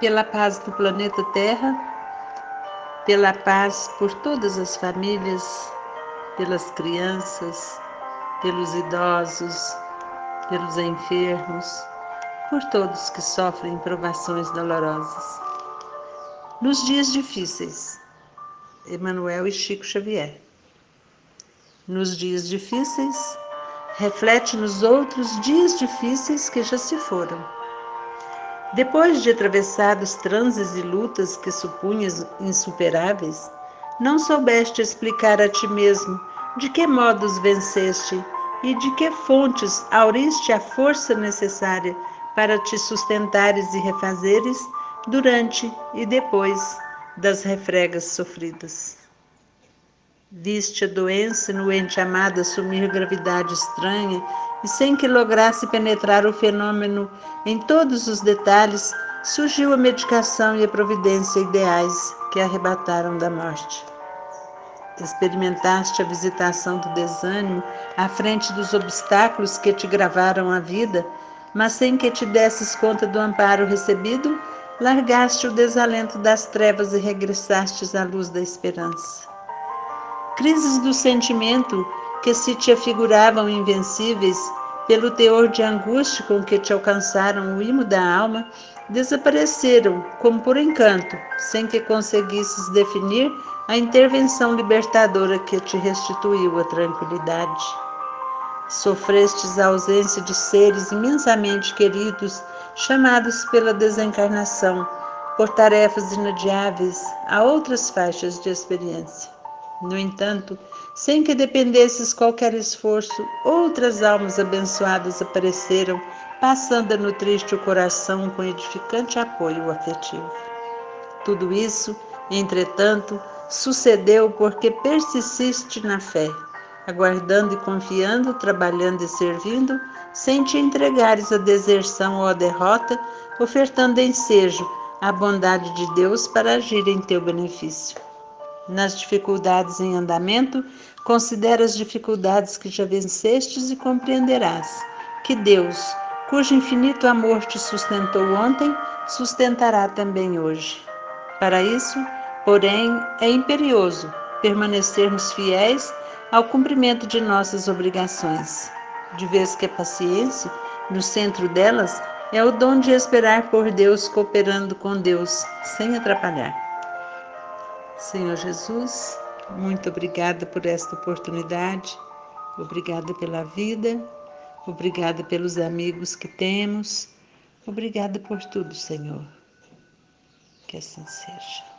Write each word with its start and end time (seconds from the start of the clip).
pela 0.00 0.24
paz 0.24 0.58
do 0.60 0.72
planeta 0.72 1.22
Terra, 1.34 1.78
pela 3.04 3.34
paz 3.34 3.88
por 3.98 4.12
todas 4.22 4.58
as 4.58 4.76
famílias, 4.76 5.70
pelas 6.38 6.70
crianças, 6.70 7.78
pelos 8.40 8.74
idosos, 8.74 9.76
pelos 10.48 10.78
enfermos, 10.78 11.66
por 12.48 12.62
todos 12.70 13.10
que 13.10 13.20
sofrem 13.20 13.76
provações 13.78 14.50
dolorosas. 14.52 15.40
Nos 16.62 16.82
dias 16.86 17.12
difíceis, 17.12 18.00
Emanuel 18.86 19.46
e 19.46 19.52
Chico 19.52 19.84
Xavier. 19.84 20.40
Nos 21.86 22.16
dias 22.16 22.48
difíceis, 22.48 23.38
reflete 23.98 24.56
nos 24.56 24.82
outros 24.82 25.38
dias 25.42 25.78
difíceis 25.78 26.48
que 26.48 26.62
já 26.62 26.78
se 26.78 26.96
foram. 26.96 27.59
Depois 28.72 29.22
de 29.22 29.30
atravessados 29.30 30.14
transes 30.14 30.76
e 30.76 30.82
lutas 30.82 31.36
que 31.36 31.50
supunhas 31.50 32.24
insuperáveis, 32.38 33.50
não 33.98 34.16
soubeste 34.16 34.80
explicar 34.80 35.40
a 35.40 35.48
ti 35.48 35.66
mesmo 35.68 36.20
de 36.56 36.70
que 36.70 36.86
modos 36.86 37.36
venceste 37.40 38.24
e 38.62 38.74
de 38.76 38.94
que 38.94 39.10
fontes 39.10 39.84
auriste 39.90 40.52
a 40.52 40.60
força 40.60 41.14
necessária 41.14 41.96
para 42.36 42.58
te 42.60 42.78
sustentares 42.78 43.74
e 43.74 43.80
refazeres 43.80 44.58
durante 45.08 45.72
e 45.94 46.06
depois 46.06 46.60
das 47.16 47.42
refregas 47.42 48.04
sofridas. 48.04 48.99
Viste 50.32 50.84
a 50.84 50.86
doença 50.86 51.52
no 51.52 51.72
ente 51.72 52.00
amado 52.00 52.40
assumir 52.40 52.88
gravidade 52.92 53.52
estranha 53.52 54.22
e 54.62 54.68
sem 54.68 54.94
que 54.94 55.08
lograsse 55.08 55.66
penetrar 55.66 56.24
o 56.24 56.32
fenômeno 56.32 57.10
em 57.44 57.58
todos 57.58 58.06
os 58.06 58.20
detalhes, 58.20 58.94
surgiu 59.24 59.72
a 59.72 59.76
medicação 59.76 60.54
e 60.54 60.62
a 60.62 60.68
providência 60.68 61.40
ideais 61.40 62.14
que 62.32 62.38
arrebataram 62.38 63.18
da 63.18 63.28
morte. 63.28 63.84
Experimentaste 65.00 66.00
a 66.00 66.04
visitação 66.04 66.78
do 66.78 66.94
desânimo 66.94 67.60
à 67.96 68.08
frente 68.08 68.52
dos 68.52 68.72
obstáculos 68.72 69.58
que 69.58 69.72
te 69.72 69.88
gravaram 69.88 70.48
a 70.48 70.60
vida, 70.60 71.04
mas 71.52 71.72
sem 71.72 71.96
que 71.96 72.08
te 72.08 72.24
desses 72.24 72.76
conta 72.76 73.04
do 73.04 73.18
amparo 73.18 73.66
recebido, 73.66 74.40
largaste 74.80 75.48
o 75.48 75.52
desalento 75.52 76.18
das 76.18 76.46
trevas 76.46 76.92
e 76.92 76.98
regressastes 76.98 77.96
à 77.96 78.04
luz 78.04 78.28
da 78.28 78.40
esperança. 78.40 79.29
Crises 80.40 80.78
do 80.78 80.94
sentimento 80.94 81.86
que 82.22 82.32
se 82.32 82.54
te 82.54 82.72
afiguravam 82.72 83.46
invencíveis 83.46 84.38
pelo 84.86 85.10
teor 85.10 85.48
de 85.48 85.62
angústia 85.62 86.24
com 86.24 86.42
que 86.42 86.58
te 86.58 86.72
alcançaram 86.72 87.58
o 87.58 87.62
imo 87.62 87.84
da 87.84 88.02
alma, 88.02 88.48
desapareceram 88.88 90.02
como 90.18 90.40
por 90.40 90.56
encanto, 90.56 91.14
sem 91.50 91.66
que 91.66 91.78
conseguisses 91.80 92.72
definir 92.72 93.30
a 93.68 93.76
intervenção 93.76 94.54
libertadora 94.54 95.38
que 95.40 95.60
te 95.60 95.76
restituiu 95.76 96.58
a 96.58 96.64
tranquilidade. 96.64 97.64
Sofrestes 98.70 99.58
a 99.58 99.66
ausência 99.66 100.22
de 100.22 100.34
seres 100.34 100.90
imensamente 100.90 101.74
queridos, 101.74 102.42
chamados 102.76 103.44
pela 103.50 103.74
desencarnação, 103.74 104.88
por 105.36 105.50
tarefas 105.50 106.10
inadiáveis 106.12 106.98
a 107.28 107.42
outras 107.42 107.90
faixas 107.90 108.40
de 108.40 108.48
experiência. 108.48 109.39
No 109.82 109.96
entanto, 109.96 110.58
sem 110.94 111.24
que 111.24 111.34
dependesses 111.34 112.12
qualquer 112.12 112.52
esforço, 112.52 113.26
outras 113.46 114.02
almas 114.02 114.38
abençoadas 114.38 115.22
apareceram, 115.22 115.98
passando 116.38 116.92
a 116.92 116.96
nutrir-te 116.98 117.54
o 117.54 117.58
coração 117.64 118.28
com 118.30 118.44
edificante 118.44 119.18
apoio 119.18 119.70
afetivo. 119.70 120.30
Tudo 121.24 121.50
isso, 121.50 121.96
entretanto, 122.30 123.18
sucedeu 123.48 124.30
porque 124.30 124.70
persististe 124.70 125.80
na 125.86 125.98
fé, 125.98 126.28
aguardando 126.86 127.54
e 127.54 127.58
confiando, 127.58 128.34
trabalhando 128.34 129.02
e 129.02 129.08
servindo, 129.08 129.80
sem 130.12 130.44
te 130.44 130.58
entregares 130.58 131.32
à 131.32 131.38
deserção 131.38 132.18
ou 132.18 132.26
à 132.26 132.34
derrota, 132.34 133.00
ofertando 133.40 134.00
ensejo 134.00 134.68
à 135.00 135.10
bondade 135.10 135.74
de 135.74 135.94
Deus 135.94 136.28
para 136.28 136.54
agir 136.54 136.86
em 136.86 137.00
teu 137.00 137.20
benefício. 137.20 138.09
Nas 138.70 138.96
dificuldades 138.96 139.80
em 139.80 139.96
andamento, 139.96 140.64
considera 141.04 141.64
as 141.64 141.76
dificuldades 141.76 142.56
que 142.56 142.68
já 142.68 142.84
vencestes 142.84 143.68
e 143.68 143.74
compreenderás 143.74 144.80
que 145.24 145.34
Deus, 145.34 145.76
cujo 146.28 146.54
infinito 146.54 147.08
amor 147.08 147.44
te 147.46 147.58
sustentou 147.58 148.22
ontem, 148.32 148.72
sustentará 149.08 149.88
também 149.88 150.38
hoje. 150.38 150.80
Para 151.40 151.60
isso, 151.60 151.98
porém, 152.44 152.88
é 153.20 153.28
imperioso 153.28 154.12
permanecermos 154.40 155.32
fiéis 155.32 155.92
ao 156.30 156.44
cumprimento 156.44 157.08
de 157.08 157.20
nossas 157.20 157.66
obrigações, 157.66 158.70
de 159.16 159.26
vez 159.26 159.56
que 159.56 159.66
a 159.66 159.70
paciência, 159.70 160.48
no 160.92 161.02
centro 161.02 161.48
delas, 161.48 162.00
é 162.32 162.44
o 162.44 162.52
dom 162.52 162.78
de 162.78 162.92
esperar 162.92 163.50
por 163.50 163.68
Deus 163.72 164.08
cooperando 164.08 164.76
com 164.76 164.96
Deus, 164.96 165.44
sem 165.76 165.96
atrapalhar. 165.96 166.69
Senhor 168.00 168.34
Jesus, 168.34 169.18
muito 169.58 169.90
obrigada 169.90 170.46
por 170.46 170.64
esta 170.64 170.96
oportunidade, 170.96 171.98
obrigada 172.56 173.12
pela 173.14 173.44
vida, 173.44 174.02
obrigada 174.66 175.22
pelos 175.22 175.58
amigos 175.58 176.16
que 176.16 176.26
temos, 176.26 177.10
obrigada 177.66 178.18
por 178.18 178.42
tudo, 178.46 178.74
Senhor. 178.74 179.22
Que 180.66 180.78
assim 180.78 181.06
seja. 181.06 181.69